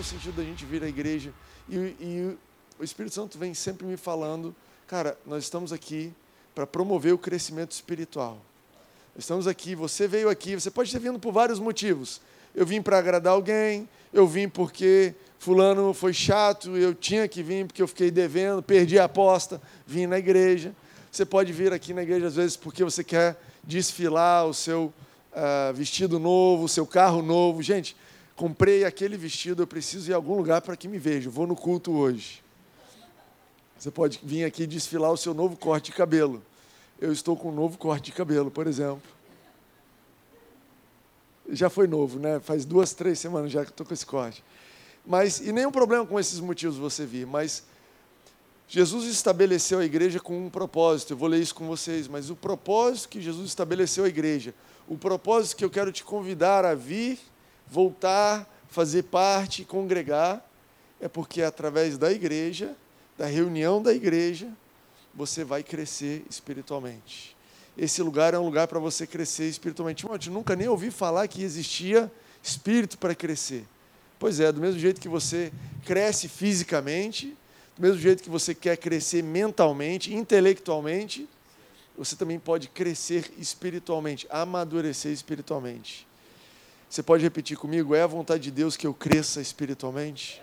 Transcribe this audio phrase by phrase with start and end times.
[0.00, 1.32] o sentido da gente vir à igreja?
[1.68, 2.38] E, e
[2.78, 4.54] o Espírito Santo vem sempre me falando,
[4.86, 6.12] cara, nós estamos aqui
[6.54, 8.38] para promover o crescimento espiritual.
[9.16, 12.20] Estamos aqui, você veio aqui, você pode ter vindo por vários motivos.
[12.54, 17.66] Eu vim para agradar alguém, eu vim porque fulano foi chato, eu tinha que vir
[17.66, 20.74] porque eu fiquei devendo, perdi a aposta, vim na igreja.
[21.12, 24.92] Você pode vir aqui na igreja às vezes porque você quer desfilar o seu
[25.32, 27.62] uh, vestido novo, o seu carro novo.
[27.62, 27.94] Gente,
[28.40, 31.28] comprei aquele vestido, eu preciso ir a algum lugar para que me veja.
[31.28, 32.42] Vou no culto hoje.
[33.78, 36.42] Você pode vir aqui desfilar o seu novo corte de cabelo.
[36.98, 39.02] Eu estou com um novo corte de cabelo, por exemplo.
[41.50, 42.40] Já foi novo, né?
[42.40, 44.42] Faz duas, três semanas já que estou com esse corte.
[45.04, 47.62] Mas, e nenhum problema com esses motivos você vir, mas
[48.66, 51.12] Jesus estabeleceu a igreja com um propósito.
[51.12, 54.54] Eu vou ler isso com vocês, mas o propósito que Jesus estabeleceu a igreja,
[54.88, 57.18] o propósito que eu quero te convidar a vir,
[57.70, 60.44] voltar, fazer parte, congregar,
[61.00, 62.76] é porque através da igreja,
[63.16, 64.48] da reunião da igreja,
[65.14, 67.36] você vai crescer espiritualmente.
[67.78, 70.04] Esse lugar é um lugar para você crescer espiritualmente.
[70.04, 72.10] Eu nunca nem ouvi falar que existia
[72.42, 73.64] espírito para crescer.
[74.18, 75.52] Pois é, do mesmo jeito que você
[75.84, 77.36] cresce fisicamente,
[77.76, 81.28] do mesmo jeito que você quer crescer mentalmente, intelectualmente,
[81.96, 86.06] você também pode crescer espiritualmente, amadurecer espiritualmente.
[86.90, 87.94] Você pode repetir comigo?
[87.94, 90.42] É a vontade de Deus que eu cresça espiritualmente?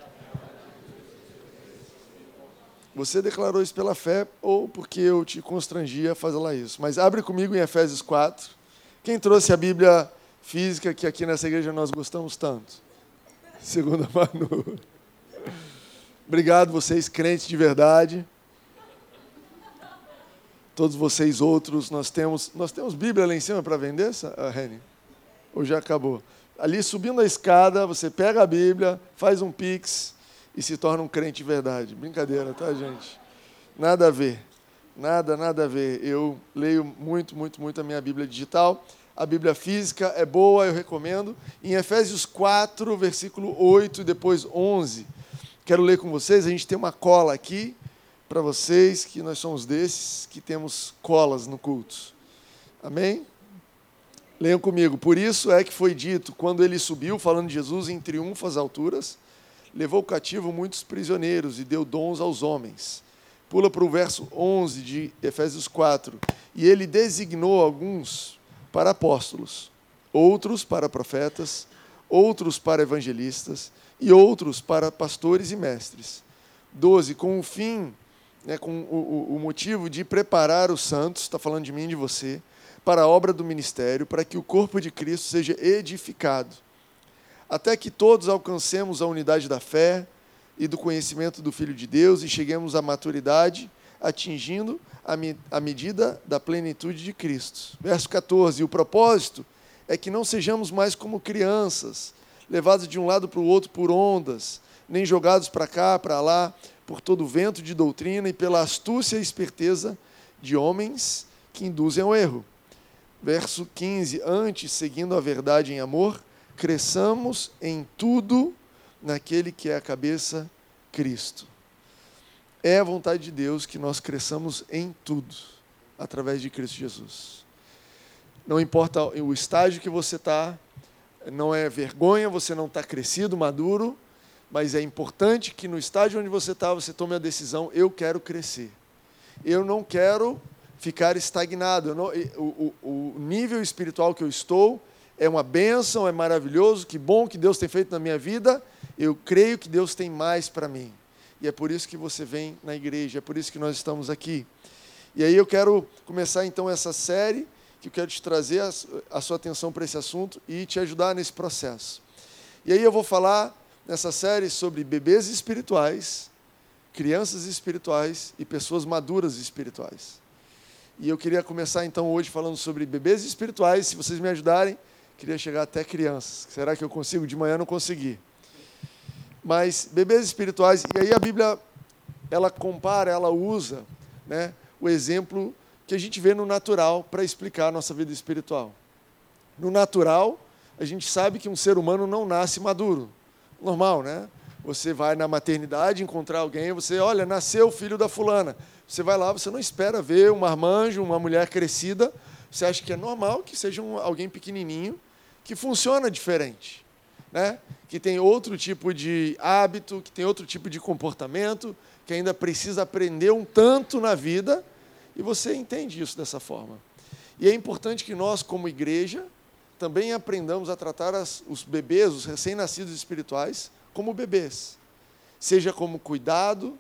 [2.96, 6.82] Você declarou isso pela fé ou porque eu te constrangia a fazer lá isso.
[6.82, 8.50] Mas abre comigo em Efésios 4.
[9.04, 10.10] Quem trouxe a Bíblia
[10.42, 12.76] física que aqui nessa igreja nós gostamos tanto?
[13.62, 14.80] Segunda Manu.
[16.26, 18.26] Obrigado, vocês crentes de verdade.
[20.74, 24.12] Todos vocês outros, nós temos, nós temos Bíblia lá em cima para vender,
[24.54, 24.80] Reni?
[25.58, 26.22] Ou já acabou?
[26.60, 30.14] Ali subindo a escada, você pega a Bíblia, faz um pix
[30.56, 31.96] e se torna um crente de verdade.
[31.96, 33.20] Brincadeira, tá, gente?
[33.76, 34.40] Nada a ver.
[34.96, 36.00] Nada, nada a ver.
[36.06, 38.86] Eu leio muito, muito, muito a minha Bíblia digital.
[39.16, 41.36] A Bíblia física é boa, eu recomendo.
[41.64, 45.08] Em Efésios 4, versículo 8 e depois 11,
[45.66, 47.76] Quero ler com vocês, a gente tem uma cola aqui
[48.30, 52.14] para vocês, que nós somos desses que temos colas no culto.
[52.84, 53.26] Amém?
[54.40, 54.98] Leiam comigo.
[54.98, 58.56] Por isso é que foi dito, quando ele subiu, falando de Jesus, em triunfo às
[58.56, 59.18] alturas,
[59.74, 63.04] levou cativo muitos prisioneiros e deu dons aos homens.
[63.50, 66.20] Pula para o verso 11 de Efésios 4.
[66.54, 68.40] E ele designou alguns
[68.72, 69.72] para apóstolos,
[70.14, 71.68] outros para profetas,
[72.10, 76.24] outros para evangelistas e outros para pastores e mestres.
[76.74, 77.16] 12.
[77.16, 77.94] Com o fim,
[78.46, 81.96] né, com o, o motivo de preparar os santos, está falando de mim e de
[81.96, 82.42] você,
[82.88, 86.56] para a obra do ministério, para que o corpo de Cristo seja edificado,
[87.50, 90.08] até que todos alcancemos a unidade da fé
[90.58, 95.16] e do conhecimento do Filho de Deus e cheguemos à maturidade, atingindo a,
[95.52, 97.78] a medida da plenitude de Cristo.
[97.82, 98.62] Verso 14.
[98.62, 99.46] E o propósito
[99.86, 102.14] é que não sejamos mais como crianças,
[102.50, 106.54] levados de um lado para o outro por ondas, nem jogados para cá, para lá,
[106.86, 109.98] por todo o vento de doutrina e pela astúcia e esperteza
[110.42, 112.46] de homens que induzem ao erro.
[113.22, 116.22] Verso 15: Antes, seguindo a verdade em amor,
[116.56, 118.54] cresçamos em tudo
[119.02, 120.50] naquele que é a cabeça,
[120.92, 121.48] Cristo.
[122.64, 125.36] É a vontade de Deus que nós cresçamos em tudo,
[125.98, 127.46] através de Cristo Jesus.
[128.46, 130.58] Não importa o estágio que você está,
[131.32, 133.98] não é vergonha, você não está crescido, maduro,
[134.50, 138.20] mas é importante que no estágio onde você está, você tome a decisão: eu quero
[138.20, 138.72] crescer.
[139.44, 140.42] Eu não quero
[140.80, 141.96] ficar estagnado.
[141.96, 144.82] Não, o, o, o nível espiritual que eu estou
[145.18, 148.64] é uma bênção, é maravilhoso, que bom que Deus tem feito na minha vida.
[148.98, 150.94] Eu creio que Deus tem mais para mim.
[151.42, 154.10] E é por isso que você vem na igreja, é por isso que nós estamos
[154.10, 154.46] aqui.
[155.16, 157.48] E aí eu quero começar então essa série
[157.82, 158.70] que eu quero te trazer a,
[159.12, 162.02] a sua atenção para esse assunto e te ajudar nesse processo.
[162.66, 163.56] E aí eu vou falar
[163.88, 166.30] nessa série sobre bebês espirituais,
[166.92, 170.20] crianças espirituais e pessoas maduras espirituais.
[171.00, 173.86] E eu queria começar então hoje falando sobre bebês espirituais.
[173.86, 174.76] Se vocês me ajudarem,
[175.16, 176.48] queria chegar até crianças.
[176.50, 177.28] Será que eu consigo?
[177.28, 178.20] De manhã não consegui.
[179.44, 181.60] Mas bebês espirituais, e aí a Bíblia
[182.32, 183.84] ela compara, ela usa,
[184.26, 184.52] né,
[184.82, 185.54] o exemplo
[185.86, 188.74] que a gente vê no natural para explicar a nossa vida espiritual.
[189.58, 190.40] No natural,
[190.80, 193.08] a gente sabe que um ser humano não nasce maduro.
[193.62, 194.28] Normal, né?
[194.66, 198.58] Você vai na maternidade encontrar alguém, você, olha, nasceu o filho da fulana.
[198.88, 202.14] Você vai lá, você não espera ver um marmanjo, uma mulher crescida.
[202.50, 205.00] Você acha que é normal que seja um, alguém pequenininho
[205.44, 206.86] que funciona diferente.
[207.32, 207.60] né?
[207.88, 211.76] que tem outro tipo de hábito, que tem outro tipo de comportamento,
[212.06, 214.64] que ainda precisa aprender um tanto na vida,
[215.16, 216.78] e você entende isso dessa forma.
[217.40, 219.26] E é importante que nós, como igreja,
[219.80, 224.78] também aprendamos a tratar as, os bebês, os recém-nascidos espirituais, como bebês.
[225.40, 226.78] Seja como cuidado,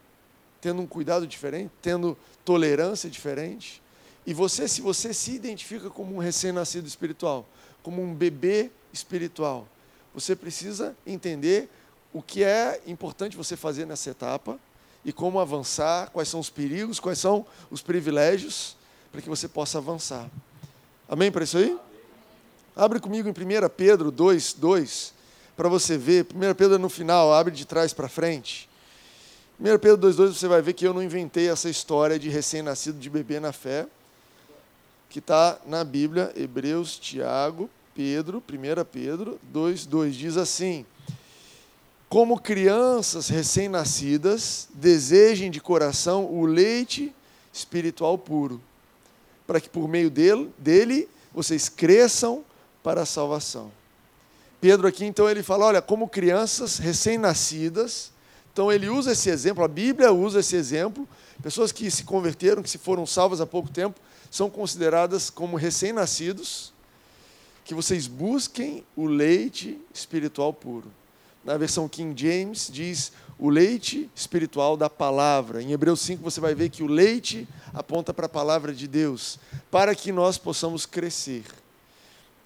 [0.67, 3.81] tendo um cuidado diferente, tendo tolerância diferente.
[4.25, 7.47] E você, se você se identifica como um recém-nascido espiritual,
[7.81, 9.65] como um bebê espiritual,
[10.13, 11.69] você precisa entender
[12.11, 14.59] o que é importante você fazer nessa etapa
[15.05, 18.75] e como avançar, quais são os perigos, quais são os privilégios
[19.09, 20.29] para que você possa avançar.
[21.07, 21.77] Amém para isso aí?
[22.75, 25.13] Abre comigo em 1 Pedro 2, 2,
[25.55, 26.27] para você ver.
[26.35, 28.66] 1 Pedro no final, abre de trás para frente.
[29.59, 32.99] 1 Pedro 2, 2, você vai ver que eu não inventei essa história de recém-nascido
[32.99, 33.87] de bebê na fé,
[35.09, 40.85] que está na Bíblia, Hebreus, Tiago, Pedro, 1 Pedro 2, 2, diz assim:
[42.07, 47.13] Como crianças recém-nascidas, desejem de coração o leite
[47.51, 48.61] espiritual puro
[49.47, 52.43] para que por meio dele, dele vocês cresçam
[52.83, 53.71] para a salvação.
[54.59, 58.11] Pedro aqui, então, ele fala: olha, como crianças recém-nascidas,
[58.57, 61.07] então ele usa esse exemplo, a Bíblia usa esse exemplo,
[61.43, 63.99] pessoas que se converteram, que se foram salvas há pouco tempo,
[64.31, 66.73] são consideradas como recém-nascidos,
[67.63, 70.91] que vocês busquem o leite espiritual puro.
[71.45, 75.61] Na versão King James diz o leite espiritual da palavra.
[75.61, 79.37] Em Hebreus 5 você vai ver que o leite aponta para a palavra de Deus,
[79.69, 81.43] para que nós possamos crescer.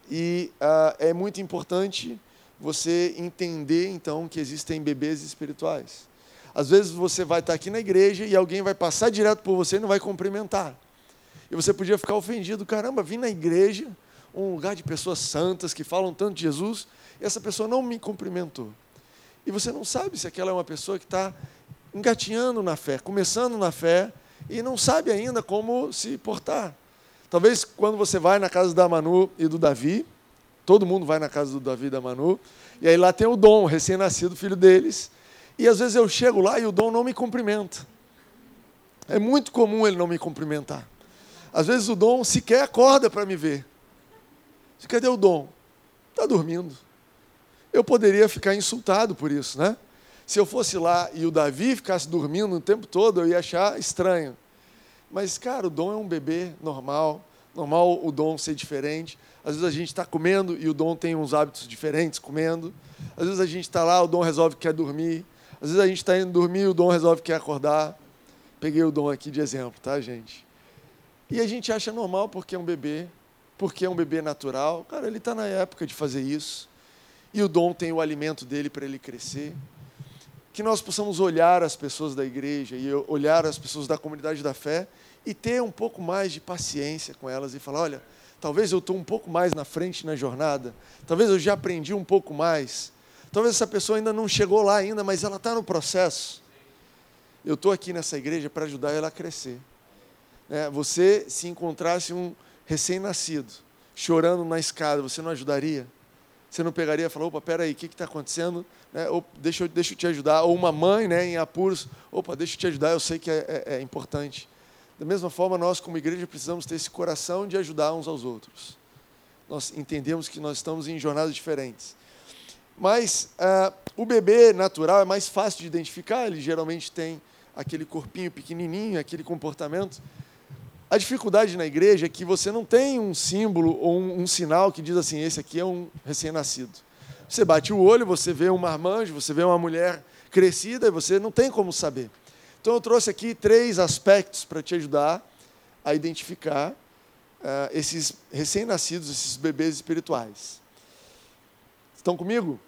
[0.10, 2.19] E uh, é muito importante
[2.62, 6.08] você entender, então, que existem bebês espirituais.
[6.54, 9.78] Às vezes você vai estar aqui na igreja e alguém vai passar direto por você
[9.78, 10.75] e não vai cumprimentar.
[11.50, 13.88] E você podia ficar ofendido, caramba, vim na igreja,
[14.34, 16.88] um lugar de pessoas santas que falam tanto de Jesus,
[17.19, 18.72] e essa pessoa não me cumprimentou.
[19.46, 21.34] E você não sabe se aquela é uma pessoa que está
[21.94, 24.13] engatinhando na fé, começando na fé,
[24.50, 26.75] e não sabe ainda como se portar.
[27.30, 30.06] Talvez quando você vai na casa da Manu e do Davi,
[30.66, 32.40] todo mundo vai na casa do Davi e da Manu,
[32.81, 35.12] e aí lá tem o Dom, recém-nascido, filho deles,
[35.58, 37.86] e às vezes eu chego lá e o Dom não me cumprimenta.
[39.08, 40.88] É muito comum ele não me cumprimentar.
[41.54, 43.66] Às vezes o Dom sequer acorda para me ver.
[44.88, 45.48] Cadê o Dom?
[46.12, 46.75] Está dormindo
[47.72, 49.78] eu poderia ficar insultado por isso, né?
[50.25, 53.80] Se eu fosse lá e o Davi ficasse dormindo o tempo todo, eu ia achar
[53.80, 54.36] estranho.
[55.10, 57.24] Mas, cara, o Dom é um bebê normal,
[57.56, 59.18] normal o Dom ser diferente.
[59.44, 62.74] Às vezes a gente está comendo e o Dom tem uns hábitos diferentes comendo.
[63.18, 65.25] Às vezes a gente está lá, o Dom resolve que quer dormir.
[65.62, 67.98] Às vezes a gente está indo dormir e o Dom resolve que quer acordar.
[68.59, 70.45] Peguei o Dom aqui de exemplo, tá, gente?
[71.30, 73.07] E a gente acha normal porque é um bebê,
[73.57, 74.86] porque é um bebê natural.
[74.89, 76.69] Cara, ele está na época de fazer isso
[77.33, 79.53] e o dom tem o alimento dele para ele crescer.
[80.53, 84.53] Que nós possamos olhar as pessoas da igreja e olhar as pessoas da comunidade da
[84.53, 84.88] fé
[85.26, 88.02] e ter um pouco mais de paciência com elas e falar: olha,
[88.40, 90.74] talvez eu estou um pouco mais na frente na jornada,
[91.08, 92.92] talvez eu já aprendi um pouco mais,
[93.32, 96.42] talvez essa pessoa ainda não chegou lá ainda, mas ela está no processo.
[97.44, 99.60] Eu estou aqui nessa igreja para ajudar ela a crescer.
[100.50, 102.36] É, você, se encontrasse um
[102.66, 103.52] recém-nascido
[103.96, 105.88] chorando na escada, você não ajudaria?
[106.50, 108.66] Você não pegaria e falaria, opa, peraí, o que está acontecendo?
[108.92, 109.06] Né?
[109.38, 110.42] Deixa, eu, deixa eu te ajudar.
[110.42, 113.63] Ou uma mãe né, em apuros, opa, deixa eu te ajudar, eu sei que é,
[113.66, 114.50] é, é importante.
[115.01, 118.77] Da mesma forma, nós como igreja precisamos ter esse coração de ajudar uns aos outros.
[119.50, 121.96] Nós entendemos que nós estamos em jornadas diferentes.
[122.77, 127.20] Mas uh, o bebê natural é mais fácil de identificar, ele geralmente tem
[127.55, 130.00] aquele corpinho pequenininho, aquele comportamento.
[130.88, 134.72] A dificuldade na igreja é que você não tem um símbolo ou um, um sinal
[134.72, 136.77] que diz assim: esse aqui é um recém-nascido.
[137.27, 141.17] Você bate o olho, você vê um marmanjo, você vê uma mulher crescida e você
[141.17, 142.08] não tem como saber.
[142.62, 145.27] Então eu trouxe aqui três aspectos para te ajudar
[145.84, 150.62] a identificar uh, esses recém-nascidos, esses bebês espirituais.
[151.96, 152.60] Estão comigo?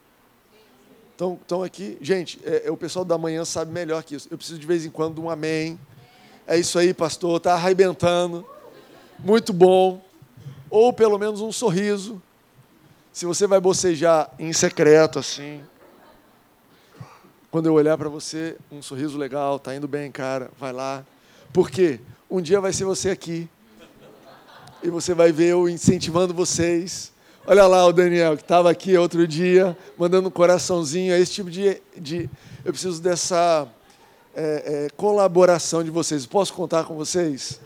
[1.11, 1.95] Estão, aqui?
[2.01, 4.27] Gente, é, é, o pessoal da manhã sabe melhor que isso.
[4.31, 5.79] Eu preciso de vez em quando de um amém.
[6.47, 8.43] É isso aí, pastor, está arrebentando.
[9.19, 10.03] Muito bom.
[10.71, 12.19] Ou pelo menos um sorriso.
[13.11, 15.63] Se você vai bocejar em secreto assim,
[17.53, 21.05] quando eu olhar para você, um sorriso legal, tá indo bem, cara, vai lá.
[21.53, 21.99] Por quê?
[22.27, 23.47] Um dia vai ser você aqui.
[24.81, 27.13] E você vai ver eu incentivando vocês.
[27.45, 31.13] Olha lá o Daniel, que estava aqui outro dia, mandando um coraçãozinho.
[31.13, 32.27] É esse tipo de, de.
[32.65, 33.67] Eu preciso dessa
[34.35, 36.25] é, é, colaboração de vocês.
[36.25, 37.61] Posso contar com vocês?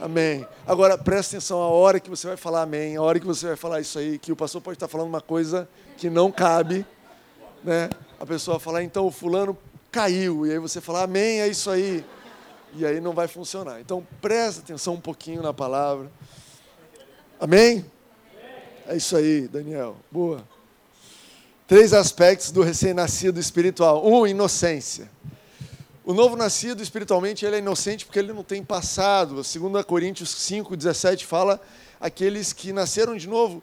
[0.00, 0.44] Amém.
[0.66, 3.56] Agora, presta atenção a hora que você vai falar amém, a hora que você vai
[3.56, 6.84] falar isso aí, que o pastor pode estar falando uma coisa que não cabe,
[7.62, 7.88] né?
[8.22, 9.58] A pessoa falar, então o fulano
[9.90, 12.04] caiu, e aí você fala, amém, é isso aí.
[12.72, 13.80] E aí não vai funcionar.
[13.80, 16.08] Então presta atenção um pouquinho na palavra.
[17.40, 17.84] Amém?
[18.86, 19.96] É isso aí, Daniel.
[20.08, 20.46] Boa.
[21.66, 24.06] Três aspectos do recém-nascido espiritual.
[24.06, 25.10] Um, inocência.
[26.04, 29.34] O novo nascido espiritualmente ele é inocente porque ele não tem passado.
[29.34, 31.60] 2 Coríntios 5, 17 fala
[32.00, 33.60] aqueles que nasceram de novo,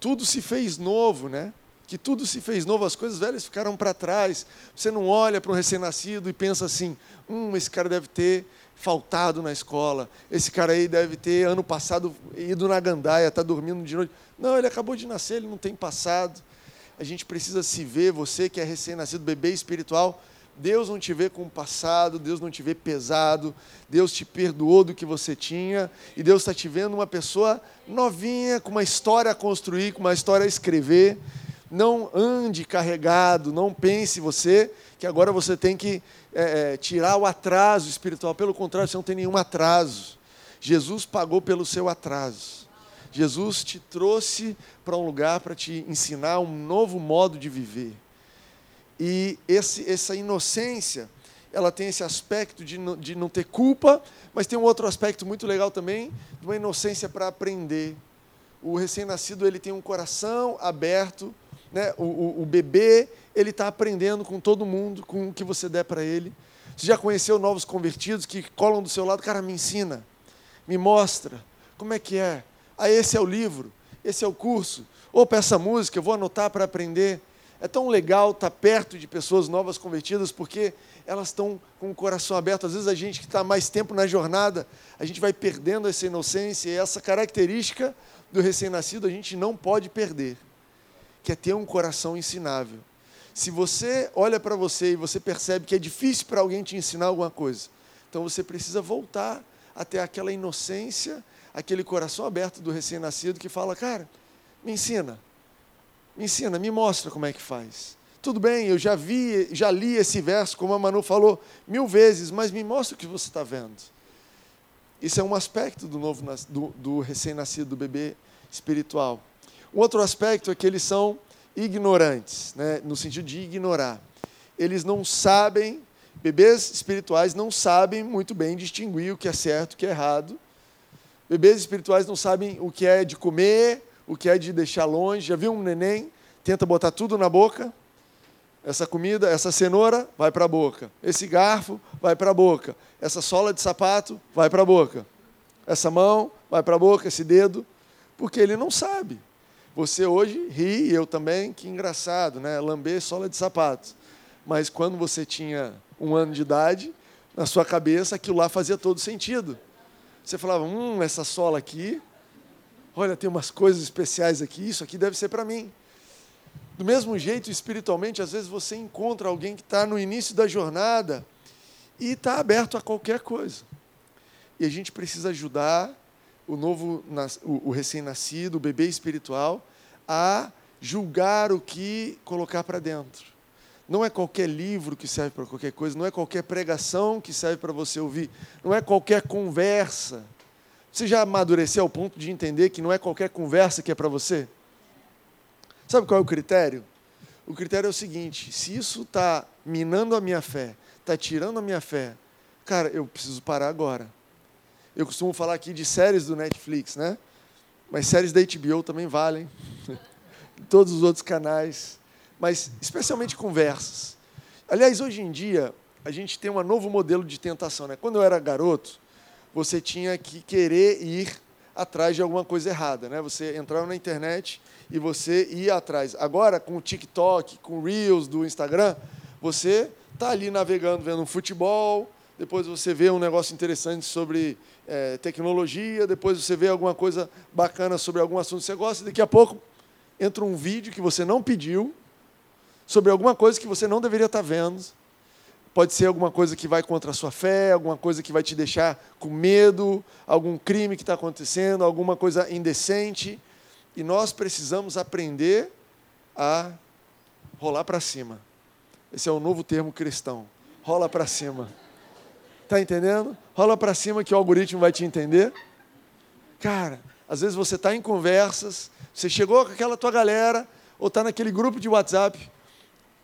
[0.00, 1.52] tudo se fez novo, né?
[1.90, 4.46] Que tudo se fez novo, as coisas velhas ficaram para trás.
[4.76, 6.96] Você não olha para um recém-nascido e pensa assim:
[7.28, 12.14] hum, esse cara deve ter faltado na escola, esse cara aí deve ter ano passado
[12.36, 14.12] ido na gandaia, está dormindo de noite.
[14.38, 16.40] Não, ele acabou de nascer, ele não tem passado.
[16.96, 20.22] A gente precisa se ver, você que é recém-nascido, bebê espiritual,
[20.56, 23.52] Deus não te vê com o passado, Deus não te vê pesado,
[23.88, 28.60] Deus te perdoou do que você tinha, e Deus está te vendo uma pessoa novinha,
[28.60, 31.18] com uma história a construir, com uma história a escrever.
[31.70, 36.02] Não ande carregado, não pense você que agora você tem que
[36.34, 38.34] é, é, tirar o atraso espiritual.
[38.34, 40.18] Pelo contrário, você não tem nenhum atraso.
[40.60, 42.68] Jesus pagou pelo seu atraso.
[43.12, 47.94] Jesus te trouxe para um lugar para te ensinar um novo modo de viver.
[48.98, 51.08] E esse, essa inocência,
[51.52, 54.02] ela tem esse aspecto de não, de não ter culpa,
[54.34, 57.96] mas tem um outro aspecto muito legal também, de uma inocência para aprender.
[58.62, 61.34] O recém-nascido ele tem um coração aberto,
[61.72, 61.94] né?
[61.96, 65.84] o, o, o bebê ele está aprendendo com todo mundo, com o que você der
[65.84, 66.32] para ele.
[66.76, 69.22] Você já conheceu novos convertidos que colam do seu lado?
[69.22, 70.04] Cara, me ensina,
[70.66, 71.42] me mostra,
[71.76, 72.42] como é que é?
[72.76, 73.72] Ah, esse é o livro,
[74.04, 74.86] esse é o curso.
[75.12, 77.20] Opa, essa música, eu vou anotar para aprender.
[77.60, 80.72] É tão legal estar tá perto de pessoas novas convertidas, porque
[81.06, 82.66] elas estão com o coração aberto.
[82.66, 84.66] Às vezes a gente que está mais tempo na jornada,
[84.98, 87.94] a gente vai perdendo essa inocência e essa característica
[88.32, 90.36] do recém-nascido a gente não pode perder,
[91.22, 92.78] que é ter um coração ensinável.
[93.34, 97.06] Se você olha para você e você percebe que é difícil para alguém te ensinar
[97.06, 97.68] alguma coisa,
[98.08, 99.42] então você precisa voltar
[99.74, 101.24] até aquela inocência,
[101.54, 104.08] aquele coração aberto do recém-nascido que fala: Cara,
[104.64, 105.18] me ensina,
[106.16, 107.96] me ensina, me mostra como é que faz.
[108.20, 112.30] Tudo bem, eu já vi, já li esse verso, como a Manu falou, mil vezes,
[112.30, 113.80] mas me mostra o que você está vendo.
[115.00, 118.14] Isso é um aspecto do novo do, do recém-nascido, do bebê
[118.52, 119.22] espiritual.
[119.74, 121.18] Um outro aspecto é que eles são
[121.54, 124.00] ignorantes, né, no sentido de ignorar.
[124.58, 125.80] Eles não sabem,
[126.16, 129.90] bebês espirituais não sabem muito bem distinguir o que é certo e o que é
[129.90, 130.38] errado.
[131.28, 135.28] Bebês espirituais não sabem o que é de comer, o que é de deixar longe.
[135.28, 136.10] Já viu um neném?
[136.42, 137.72] Tenta botar tudo na boca.
[138.64, 140.90] Essa comida, essa cenoura, vai para a boca.
[141.02, 142.74] Esse garfo, vai para a boca.
[143.00, 145.06] Essa sola de sapato, vai para a boca.
[145.66, 147.06] Essa mão, vai para a boca.
[147.06, 147.64] Esse dedo,
[148.18, 149.18] porque ele não sabe.
[149.80, 152.60] Você hoje ri, eu também, que engraçado, né?
[152.60, 153.96] Lamber sola de sapato.
[154.44, 156.92] Mas quando você tinha um ano de idade,
[157.34, 159.58] na sua cabeça aquilo lá fazia todo sentido.
[160.22, 161.98] Você falava, hum, essa sola aqui,
[162.94, 165.72] olha, tem umas coisas especiais aqui, isso aqui deve ser para mim.
[166.76, 171.24] Do mesmo jeito, espiritualmente, às vezes você encontra alguém que está no início da jornada
[171.98, 173.62] e está aberto a qualquer coisa.
[174.58, 175.90] E a gente precisa ajudar
[176.46, 177.02] o novo,
[177.42, 179.66] o recém-nascido, o bebê espiritual,
[180.12, 180.50] a
[180.80, 183.26] julgar o que colocar para dentro.
[183.88, 187.58] Não é qualquer livro que serve para qualquer coisa, não é qualquer pregação que serve
[187.58, 188.28] para você ouvir,
[188.64, 190.24] não é qualquer conversa.
[190.92, 194.08] Você já amadureceu ao ponto de entender que não é qualquer conversa que é para
[194.08, 194.48] você?
[195.86, 196.84] Sabe qual é o critério?
[197.46, 201.62] O critério é o seguinte: se isso está minando a minha fé, está tirando a
[201.62, 202.14] minha fé,
[202.64, 204.08] cara, eu preciso parar agora.
[204.96, 207.16] Eu costumo falar aqui de séries do Netflix, né?
[207.88, 209.48] Mas séries da HBO também valem.
[210.68, 211.98] Todos os outros canais.
[212.38, 214.16] Mas especialmente conversas.
[214.68, 215.74] Aliás, hoje em dia,
[216.04, 217.86] a gente tem um novo modelo de tentação.
[217.86, 217.96] Né?
[217.96, 218.98] Quando eu era garoto,
[219.54, 221.40] você tinha que querer ir
[221.74, 223.08] atrás de alguma coisa errada.
[223.08, 223.20] Né?
[223.20, 226.16] Você entrava na internet e você ia atrás.
[226.18, 228.96] Agora, com o TikTok, com o Reels do Instagram,
[229.40, 235.18] você está ali navegando, vendo um futebol, depois você vê um negócio interessante sobre é,
[235.18, 239.22] tecnologia, depois você vê alguma coisa bacana sobre algum assunto que você gosta, e daqui
[239.22, 239.58] a pouco
[240.20, 241.94] entra um vídeo que você não pediu,
[242.86, 244.84] sobre alguma coisa que você não deveria estar vendo.
[245.72, 248.56] Pode ser alguma coisa que vai contra a sua fé, alguma coisa que vai te
[248.56, 253.40] deixar com medo, algum crime que está acontecendo, alguma coisa indecente.
[253.96, 255.72] E nós precisamos aprender
[256.36, 256.72] a
[257.58, 258.40] rolar para cima.
[259.12, 260.46] Esse é o novo termo cristão.
[260.82, 261.68] Rola para cima.
[262.64, 263.36] Está entendendo?
[263.54, 265.52] Rola para cima que o algoritmo vai te entender.
[266.58, 270.66] Cara, às vezes você está em conversas, você chegou com aquela tua galera,
[270.98, 272.38] ou está naquele grupo de WhatsApp,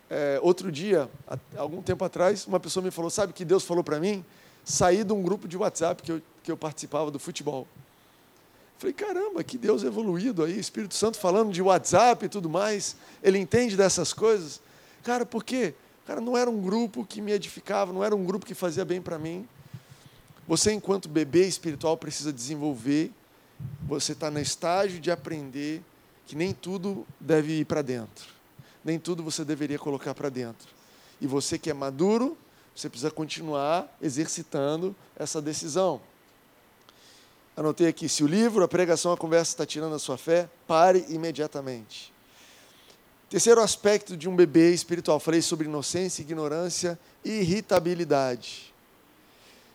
[0.09, 3.83] é, outro dia, há algum tempo atrás, uma pessoa me falou: Sabe que Deus falou
[3.83, 4.25] para mim?
[4.65, 7.67] Sair de um grupo de WhatsApp que eu, que eu participava do futebol.
[8.79, 12.95] Falei, caramba, que Deus evoluído aí, Espírito Santo falando de WhatsApp e tudo mais.
[13.23, 14.61] Ele entende dessas coisas.
[15.03, 15.75] Cara, por quê?
[16.07, 19.01] Cara, não era um grupo que me edificava, não era um grupo que fazia bem
[19.01, 19.49] para mim.
[20.47, 23.11] Você, enquanto bebê espiritual, precisa desenvolver.
[23.87, 25.83] Você está no estágio de aprender
[26.27, 28.27] que nem tudo deve ir para dentro.
[28.85, 30.69] Nem tudo você deveria colocar para dentro.
[31.21, 32.37] E você que é maduro,
[32.75, 36.01] você precisa continuar exercitando essa decisão.
[37.57, 41.07] Anotei aqui: se o livro, a pregação, a conversa está tirando a sua fé, pare
[41.09, 42.13] imediatamente.
[43.31, 48.75] Terceiro aspecto de um bebê espiritual: falei sobre inocência, ignorância e irritabilidade.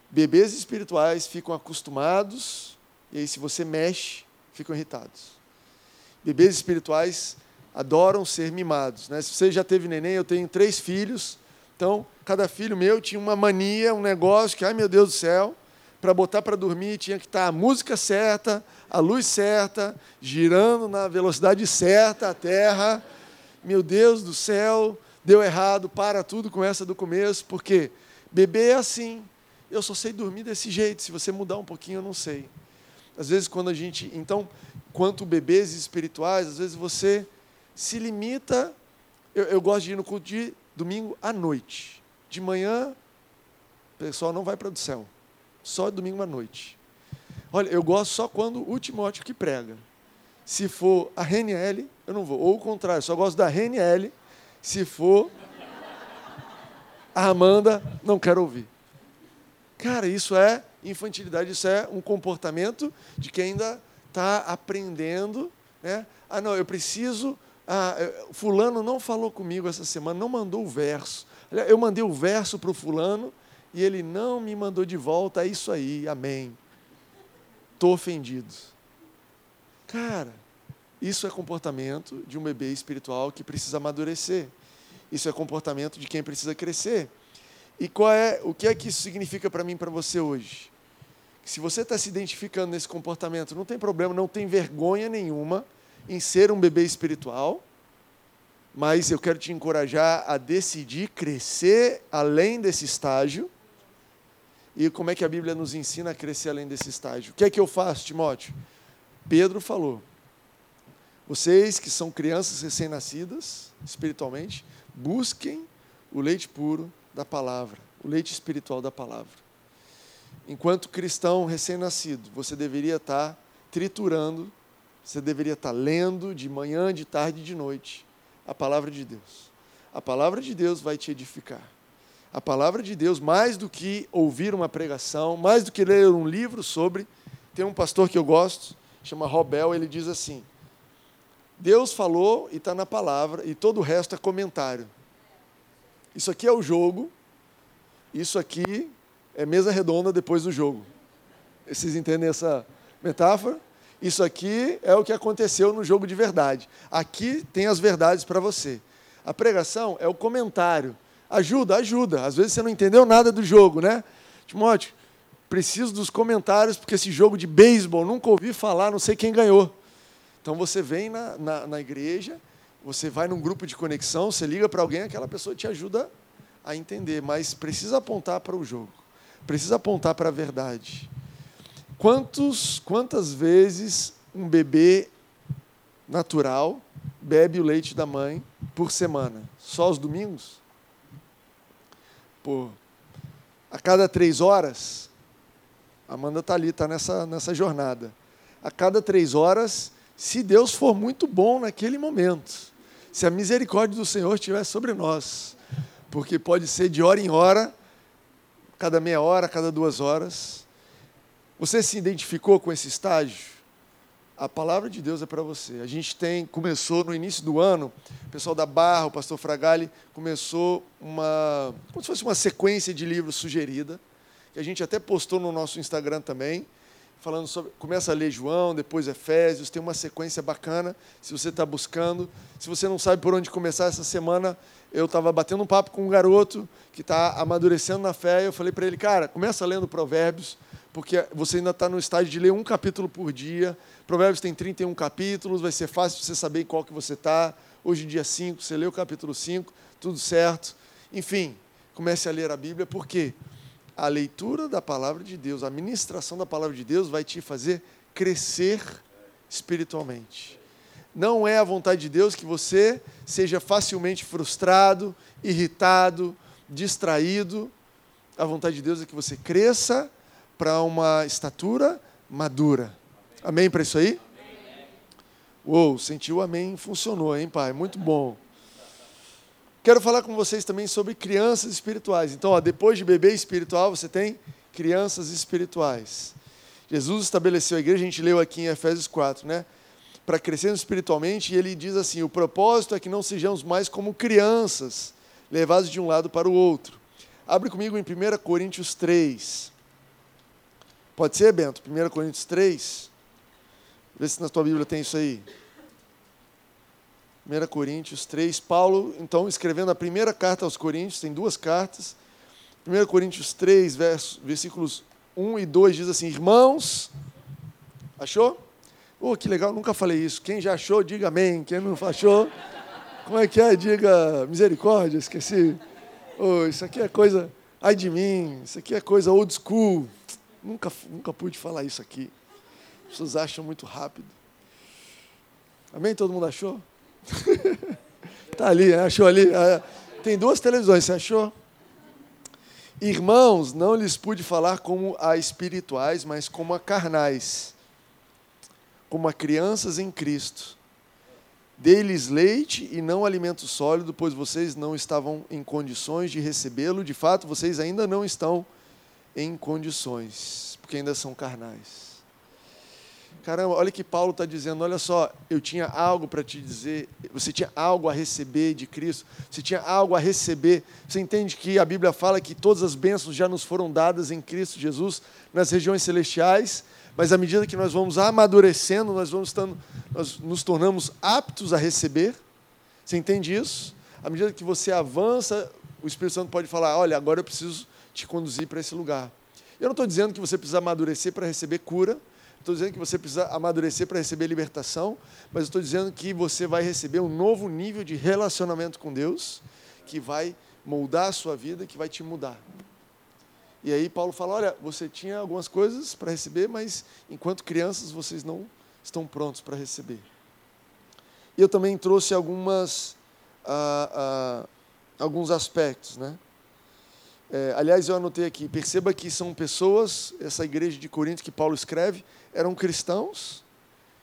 [0.09, 2.77] Bebês espirituais ficam acostumados,
[3.11, 5.31] e aí, se você mexe, ficam irritados.
[6.23, 7.35] Bebês espirituais
[7.73, 9.09] adoram ser mimados.
[9.09, 9.21] Né?
[9.21, 11.37] Se você já teve neném, eu tenho três filhos,
[11.75, 15.55] então cada filho meu tinha uma mania, um negócio que, ai meu Deus do céu,
[15.99, 20.87] para botar para dormir tinha que estar tá a música certa, a luz certa, girando
[20.87, 23.03] na velocidade certa a terra.
[23.63, 27.91] Meu Deus do céu, deu errado, para tudo, começa do começo, porque
[28.31, 29.23] bebê é assim.
[29.69, 32.49] Eu só sei dormir desse jeito, se você mudar um pouquinho, eu não sei.
[33.21, 34.11] Às vezes, quando a gente.
[34.13, 34.49] Então,
[34.91, 37.25] quanto bebês espirituais, às vezes você
[37.75, 38.73] se limita.
[39.33, 42.03] Eu, eu gosto de ir no culto de domingo à noite.
[42.29, 42.89] De manhã,
[43.95, 45.05] o pessoal não vai para o céu
[45.63, 46.77] só domingo à noite.
[47.53, 49.77] Olha, eu gosto só quando o Timóteo que prega.
[50.45, 52.39] Se for a RNL, eu não vou.
[52.39, 54.11] Ou o contrário, só gosto da RNL.
[54.61, 55.29] Se for
[57.13, 58.67] a Amanda, não quero ouvir.
[59.77, 65.51] Cara, isso é infantilidade, isso é um comportamento de quem ainda está aprendendo.
[65.81, 66.05] Né?
[66.29, 67.37] Ah, não, eu preciso.
[67.67, 67.95] Ah,
[68.31, 71.27] fulano não falou comigo essa semana, não mandou o verso.
[71.67, 73.33] Eu mandei o verso para o fulano
[73.73, 76.57] e ele não me mandou de volta, é isso aí, amém.
[77.73, 78.53] Estou ofendido.
[79.87, 80.33] Cara,
[81.01, 84.47] isso é comportamento de um bebê espiritual que precisa amadurecer.
[85.11, 87.09] Isso é comportamento de quem precisa crescer.
[87.79, 90.71] E qual é, o que é que isso significa para mim para você hoje?
[91.43, 95.65] Se você está se identificando nesse comportamento, não tem problema, não tem vergonha nenhuma
[96.07, 97.63] em ser um bebê espiritual,
[98.73, 103.49] mas eu quero te encorajar a decidir crescer além desse estágio
[104.75, 107.31] e como é que a Bíblia nos ensina a crescer além desse estágio?
[107.31, 108.53] O que é que eu faço, Timóteo?
[109.27, 110.01] Pedro falou:
[111.27, 115.65] vocês que são crianças recém-nascidas, espiritualmente, busquem
[116.11, 119.41] o leite puro da palavra, o leite espiritual da palavra.
[120.47, 123.37] Enquanto cristão recém-nascido, você deveria estar
[123.69, 124.51] triturando,
[125.03, 128.05] você deveria estar lendo de manhã, de tarde e de noite
[128.47, 129.51] a palavra de Deus.
[129.93, 131.61] A palavra de Deus vai te edificar
[132.33, 136.25] a palavra de Deus, mais do que ouvir uma pregação, mais do que ler um
[136.25, 137.05] livro sobre.
[137.53, 140.43] Tem um pastor que eu gosto, chama Robel, ele diz assim:
[141.59, 144.87] Deus falou e está na palavra, e todo o resto é comentário.
[146.15, 147.11] Isso aqui é o jogo,
[148.13, 148.89] isso aqui
[149.35, 150.85] é mesa redonda depois do jogo.
[151.67, 152.65] Vocês entendem essa
[153.01, 153.57] metáfora?
[154.01, 156.67] Isso aqui é o que aconteceu no jogo de verdade.
[156.89, 158.81] Aqui tem as verdades para você.
[159.23, 160.95] A pregação é o comentário
[161.31, 162.25] Ajuda, ajuda.
[162.25, 164.03] Às vezes você não entendeu nada do jogo, né?
[164.45, 164.93] Timóteo,
[165.49, 169.73] preciso dos comentários, porque esse jogo de beisebol, nunca ouvi falar, não sei quem ganhou.
[170.41, 172.37] Então você vem na, na, na igreja,
[172.83, 176.09] você vai num grupo de conexão, você liga para alguém, aquela pessoa te ajuda
[176.63, 178.91] a entender, mas precisa apontar para o jogo,
[179.45, 181.09] precisa apontar para a verdade.
[181.97, 185.09] Quantos, quantas vezes um bebê
[186.07, 186.81] natural
[187.21, 189.43] bebe o leite da mãe por semana?
[189.59, 190.59] Só os domingos?
[192.41, 192.69] Pô,
[193.69, 195.09] a cada três horas,
[196.09, 198.11] Amanda está ali, está nessa, nessa jornada.
[198.63, 202.70] A cada três horas, se Deus for muito bom naquele momento,
[203.11, 205.55] se a misericórdia do Senhor estiver sobre nós,
[206.09, 207.73] porque pode ser de hora em hora,
[208.77, 210.65] cada meia hora, cada duas horas.
[211.59, 213.51] Você se identificou com esse estágio?
[214.41, 215.81] a palavra de Deus é para você.
[215.81, 217.93] A gente tem, começou no início do ano,
[218.25, 223.05] o pessoal da Barra, o pastor Fragali, começou uma, como se fosse uma sequência de
[223.05, 223.99] livros sugerida,
[224.51, 226.65] que a gente até postou no nosso Instagram também,
[227.21, 231.63] falando sobre, começa a ler João, depois Efésios, tem uma sequência bacana, se você está
[231.63, 232.27] buscando.
[232.59, 234.57] Se você não sabe por onde começar essa semana,
[234.91, 238.51] eu estava batendo um papo com um garoto que está amadurecendo na fé, e eu
[238.51, 240.57] falei para ele, cara, começa lendo Provérbios,
[240.91, 243.77] porque você ainda está no estágio de ler um capítulo por dia.
[244.07, 247.53] Provérbios tem 31 capítulos, vai ser fácil você saber em qual que você está.
[247.83, 250.75] Hoje, dia 5, você lê o capítulo 5, tudo certo.
[251.13, 251.55] Enfim,
[251.93, 253.33] comece a ler a Bíblia, porque
[254.01, 257.83] a leitura da palavra de Deus, a ministração da palavra de Deus vai te fazer
[258.15, 258.81] crescer
[259.47, 260.59] espiritualmente.
[261.13, 266.35] Não é a vontade de Deus que você seja facilmente frustrado, irritado,
[266.67, 267.71] distraído.
[268.35, 270.09] A vontade de Deus é que você cresça
[270.57, 272.97] para uma estatura madura.
[273.43, 274.19] Amém para isso aí?
[275.63, 277.71] Uou, sentiu amém, funcionou, hein, pai?
[277.71, 278.35] Muito bom.
[279.83, 282.33] Quero falar com vocês também sobre crianças espirituais.
[282.33, 284.39] Então, ó, depois de bebê espiritual, você tem
[284.71, 286.35] crianças espirituais.
[286.87, 289.65] Jesus estabeleceu a igreja, a gente leu aqui em Efésios 4, né?
[290.23, 294.13] Para crescermos espiritualmente, e ele diz assim: o propósito é que não sejamos mais como
[294.13, 295.15] crianças,
[295.51, 296.99] levados de um lado para o outro.
[297.47, 299.71] Abre comigo em 1 Coríntios 3.
[301.15, 301.81] Pode ser, Bento?
[301.89, 303.09] 1 Coríntios 3.
[304.19, 305.41] Vê se na tua Bíblia tem isso aí.
[307.51, 308.61] 1 Coríntios 3.
[308.61, 312.15] Paulo, então, escrevendo a primeira carta aos Coríntios, tem duas cartas.
[312.87, 315.03] 1 Coríntios 3, versos, versículos
[315.35, 317.11] 1 e 2 diz assim: Irmãos,
[318.17, 318.57] achou?
[319.19, 320.41] Oh, que legal, nunca falei isso.
[320.41, 321.63] Quem já achou, diga amém.
[321.65, 322.49] Quem não achou,
[323.25, 323.75] como é que é?
[323.75, 325.77] Diga misericórdia, esqueci.
[326.39, 330.07] Oh, isso aqui é coisa, ai de mim, isso aqui é coisa old school.
[330.63, 332.31] Nunca, nunca pude falar isso aqui.
[333.05, 334.25] As pessoas acham muito rápido.
[335.93, 336.15] Amém?
[336.15, 336.79] Todo mundo achou?
[338.57, 339.49] tá ali, achou ali.
[339.49, 339.81] É,
[340.23, 341.53] tem duas televisões, você achou?
[342.99, 347.73] Irmãos, não lhes pude falar como a espirituais, mas como a carnais,
[349.09, 350.77] como a crianças em Cristo.
[351.79, 357.03] Dei-lhes leite e não alimento sólido, pois vocês não estavam em condições de recebê-lo.
[357.03, 358.63] De fato, vocês ainda não estão
[359.35, 362.10] em condições, porque ainda são carnais.
[363.43, 367.51] Caramba, olha que Paulo está dizendo: olha só, eu tinha algo para te dizer, você
[367.51, 370.83] tinha algo a receber de Cristo, você tinha algo a receber.
[371.07, 374.41] Você entende que a Bíblia fala que todas as bênçãos já nos foram dadas em
[374.41, 376.83] Cristo Jesus nas regiões celestiais,
[377.17, 379.75] mas à medida que nós vamos amadurecendo, nós vamos estando,
[380.11, 382.35] nós nos tornamos aptos a receber.
[383.03, 383.95] Você entende isso?
[384.23, 385.71] À medida que você avança,
[386.03, 389.31] o Espírito Santo pode falar: olha, agora eu preciso te conduzir para esse lugar.
[389.79, 392.19] Eu não estou dizendo que você precisa amadurecer para receber cura
[392.61, 395.17] estou dizendo que você precisa amadurecer para receber libertação,
[395.51, 399.61] mas estou dizendo que você vai receber um novo nível de relacionamento com Deus,
[400.05, 402.59] que vai moldar a sua vida, que vai te mudar.
[403.83, 408.43] E aí Paulo fala: olha, você tinha algumas coisas para receber, mas enquanto crianças vocês
[408.43, 408.65] não
[409.03, 410.19] estão prontos para receber.
[411.57, 413.15] E eu também trouxe algumas,
[413.65, 414.69] ah, ah,
[415.19, 416.37] alguns aspectos, né?
[417.53, 421.75] É, aliás, eu anotei aqui, perceba que são pessoas, essa igreja de Corinto que Paulo
[421.75, 423.61] escreve, eram cristãos,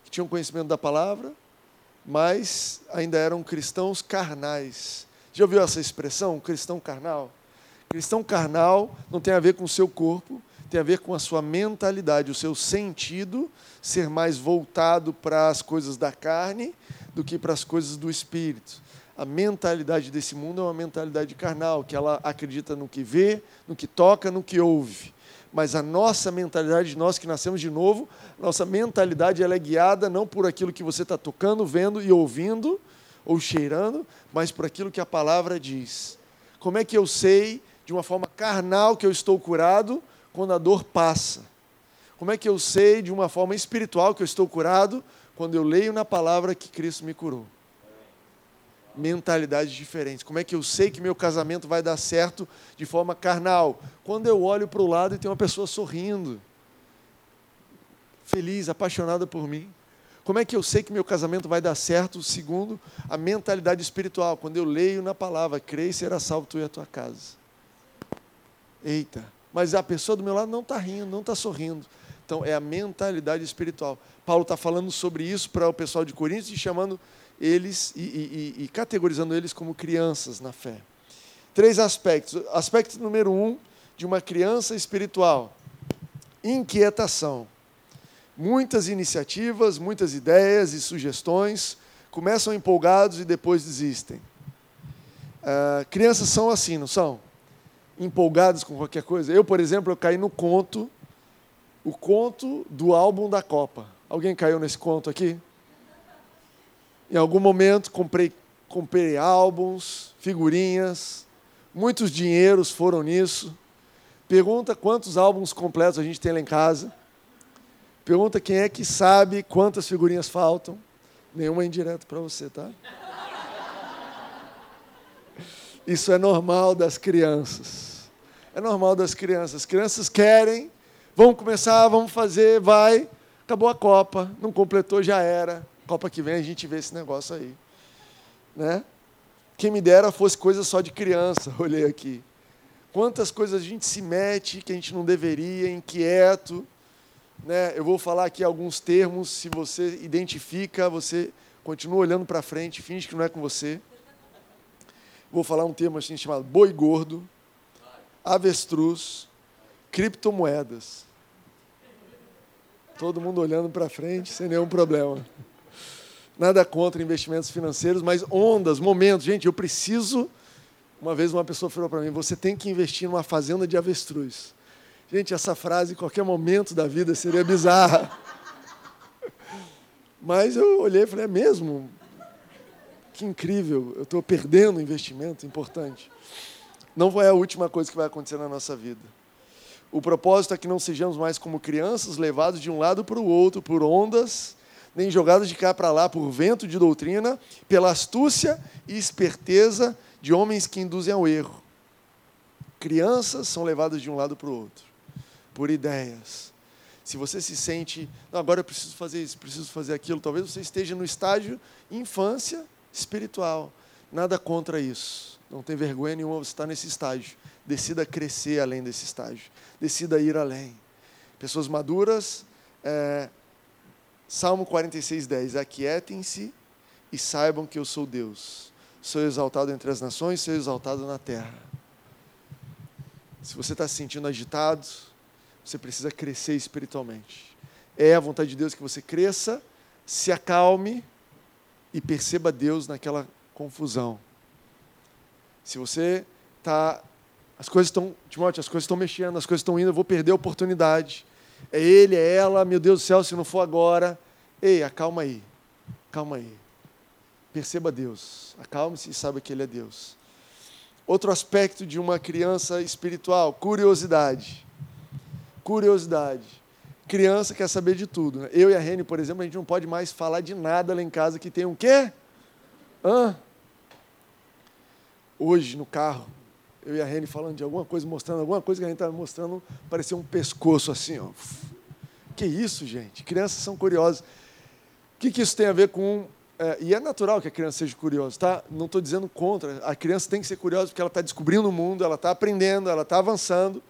[0.03, 1.35] que tinham conhecimento da palavra,
[2.07, 5.07] mas ainda eram cristãos carnais.
[5.31, 7.31] Já ouviu essa expressão, cristão carnal?
[7.91, 11.19] Cristão carnal não tem a ver com o seu corpo, tem a ver com a
[11.19, 13.51] sua mentalidade, o seu sentido
[13.83, 16.75] ser mais voltado para as coisas da carne
[17.14, 18.88] do que para as coisas do espírito
[19.19, 23.75] a mentalidade desse mundo é uma mentalidade carnal, que ela acredita no que vê, no
[23.75, 25.13] que toca, no que ouve.
[25.53, 30.25] Mas a nossa mentalidade, nós que nascemos de novo, nossa mentalidade ela é guiada não
[30.25, 32.81] por aquilo que você está tocando, vendo e ouvindo,
[33.27, 36.17] ou cheirando, mas por aquilo que a palavra diz.
[36.61, 40.01] Como é que eu sei, de uma forma carnal, que eu estou curado
[40.33, 41.43] quando a dor passa?
[42.19, 45.03] Como é que eu sei, de uma forma espiritual, que eu estou curado
[45.35, 47.45] quando eu leio na palavra que Cristo me curou?
[48.99, 50.23] Mentalidades diferentes.
[50.23, 53.81] Como é que eu sei que meu casamento vai dar certo de forma carnal?
[54.05, 56.41] Quando eu olho para o lado e tem uma pessoa sorrindo,
[58.25, 59.73] feliz, apaixonada por mim.
[60.23, 64.37] Como é que eu sei que meu casamento vai dar certo segundo a mentalidade espiritual?
[64.37, 67.39] Quando eu leio na palavra, creio será salvo tu e a tua casa.
[68.85, 71.87] Eita, mas a pessoa do meu lado não está rindo, não está sorrindo.
[72.29, 73.99] Então é a mentalidade espiritual.
[74.27, 77.01] Paulo está falando sobre isso para o pessoal de Coríntios e chamando
[77.41, 80.77] eles e, e, e, categorizando eles como crianças na fé.
[81.55, 82.43] Três aspectos.
[82.53, 83.57] Aspecto número um
[83.97, 85.57] de uma criança espiritual:
[86.45, 87.49] inquietação.
[88.37, 91.79] Muitas iniciativas, muitas ideias e sugestões
[92.11, 94.21] começam empolgados e depois desistem.
[95.43, 97.21] Uh, crianças são assim, não são?
[97.99, 99.33] Empolgadas com qualquer coisa.
[99.33, 100.91] Eu, por exemplo, eu caí no conto,
[101.88, 103.87] o conto do álbum da Copa.
[104.11, 105.38] Alguém caiu nesse conto aqui?
[107.11, 108.31] Em algum momento comprei,
[108.68, 111.27] comprei álbuns, figurinhas,
[111.74, 113.57] muitos dinheiros foram nisso.
[114.29, 116.92] Pergunta quantos álbuns completos a gente tem lá em casa.
[118.05, 120.79] Pergunta quem é que sabe quantas figurinhas faltam.
[121.35, 122.70] Nenhuma indireta para você, tá?
[125.87, 128.11] Isso é normal das crianças.
[128.55, 129.55] É normal das crianças.
[129.55, 130.70] As crianças querem,
[131.19, 133.09] vamos começar, vamos fazer, vai.
[133.43, 135.67] Acabou a Copa, não completou, já era.
[135.85, 137.57] Copa que vem a gente vê esse negócio aí.
[138.55, 138.85] Né?
[139.57, 142.23] Quem me dera fosse coisa só de criança, olhei aqui.
[142.93, 146.65] Quantas coisas a gente se mete que a gente não deveria, inquieto.
[147.45, 147.73] Né?
[147.75, 151.33] Eu vou falar aqui alguns termos, se você identifica, você
[151.65, 153.81] continua olhando para frente, finge que não é com você.
[155.33, 157.29] Vou falar um termo assim chamado boi gordo,
[158.25, 159.27] avestruz,
[159.91, 161.08] criptomoedas.
[162.99, 165.25] Todo mundo olhando para frente, sem nenhum problema.
[166.39, 169.25] Nada contra investimentos financeiros, mas ondas, momentos.
[169.25, 170.29] Gente, eu preciso
[171.01, 174.55] uma vez uma pessoa falou para mim: você tem que investir numa fazenda de avestruz.
[175.11, 178.11] Gente, essa frase em qualquer momento da vida seria bizarra.
[180.21, 181.89] Mas eu olhei e falei: é mesmo?
[183.13, 186.11] Que incrível, eu estou perdendo investimento importante.
[186.95, 189.01] Não é a última coisa que vai acontecer na nossa vida.
[189.90, 193.24] O propósito é que não sejamos mais como crianças levados de um lado para o
[193.24, 194.57] outro por ondas,
[194.94, 200.33] nem jogados de cá para lá por vento de doutrina, pela astúcia e esperteza de
[200.33, 201.62] homens que induzem ao erro.
[202.79, 204.85] Crianças são levadas de um lado para o outro,
[205.55, 206.53] por ideias.
[207.03, 210.94] Se você se sente, agora eu preciso fazer isso, preciso fazer aquilo, talvez você esteja
[210.94, 211.59] no estágio
[211.90, 213.72] infância espiritual.
[214.12, 215.38] Nada contra isso.
[215.51, 217.37] Não tem vergonha nenhuma você estar nesse estágio.
[217.69, 219.49] Decida crescer além desse estágio.
[219.81, 220.77] Decida ir além.
[221.39, 222.45] Pessoas maduras,
[222.83, 223.29] é,
[224.27, 225.55] Salmo 46, 10.
[225.55, 226.53] Aquietem-se
[227.13, 228.69] e saibam que eu sou Deus
[229.09, 231.55] sou exaltado entre as nações, sou exaltado na terra.
[233.43, 234.87] Se você está se sentindo agitado,
[235.65, 237.57] você precisa crescer espiritualmente.
[237.97, 239.63] É a vontade de Deus que você cresça,
[240.05, 241.03] se acalme
[241.93, 244.19] e perceba Deus naquela confusão.
[245.65, 246.25] Se você
[246.59, 247.03] está.
[247.59, 248.14] As coisas estão.
[248.31, 251.27] Timóteo, as coisas estão mexendo, as coisas estão indo, eu vou perder a oportunidade.
[251.73, 254.18] É ele, é ela, meu Deus do céu, se não for agora.
[254.62, 255.42] Ei, acalma aí.
[256.11, 256.53] Calma aí.
[257.53, 260.16] Perceba Deus, acalme-se e saiba que Ele é Deus.
[261.07, 264.64] Outro aspecto de uma criança espiritual, curiosidade.
[265.64, 266.47] Curiosidade.
[267.09, 268.40] Criança quer saber de tudo.
[268.40, 268.51] Né?
[268.53, 271.03] Eu e a Rene, por exemplo, a gente não pode mais falar de nada lá
[271.03, 272.12] em casa que tem um quê?
[273.03, 273.35] Hã?
[275.38, 276.27] Hoje, no carro,
[276.88, 279.12] eu e a Rene falando de alguma coisa, mostrando alguma coisa que a gente estava
[279.12, 281.29] mostrando, parecia um pescoço assim, ó.
[282.35, 283.22] Que isso, gente?
[283.24, 284.20] Crianças são curiosas.
[284.20, 284.24] O
[285.18, 286.27] que, que isso tem a ver com
[286.59, 288.64] é, e é natural que a criança seja curiosa, tá?
[288.70, 289.85] Não estou dizendo contra.
[289.85, 292.88] A criança tem que ser curiosa porque ela está descobrindo o mundo, ela está aprendendo,
[292.88, 293.83] ela está avançando.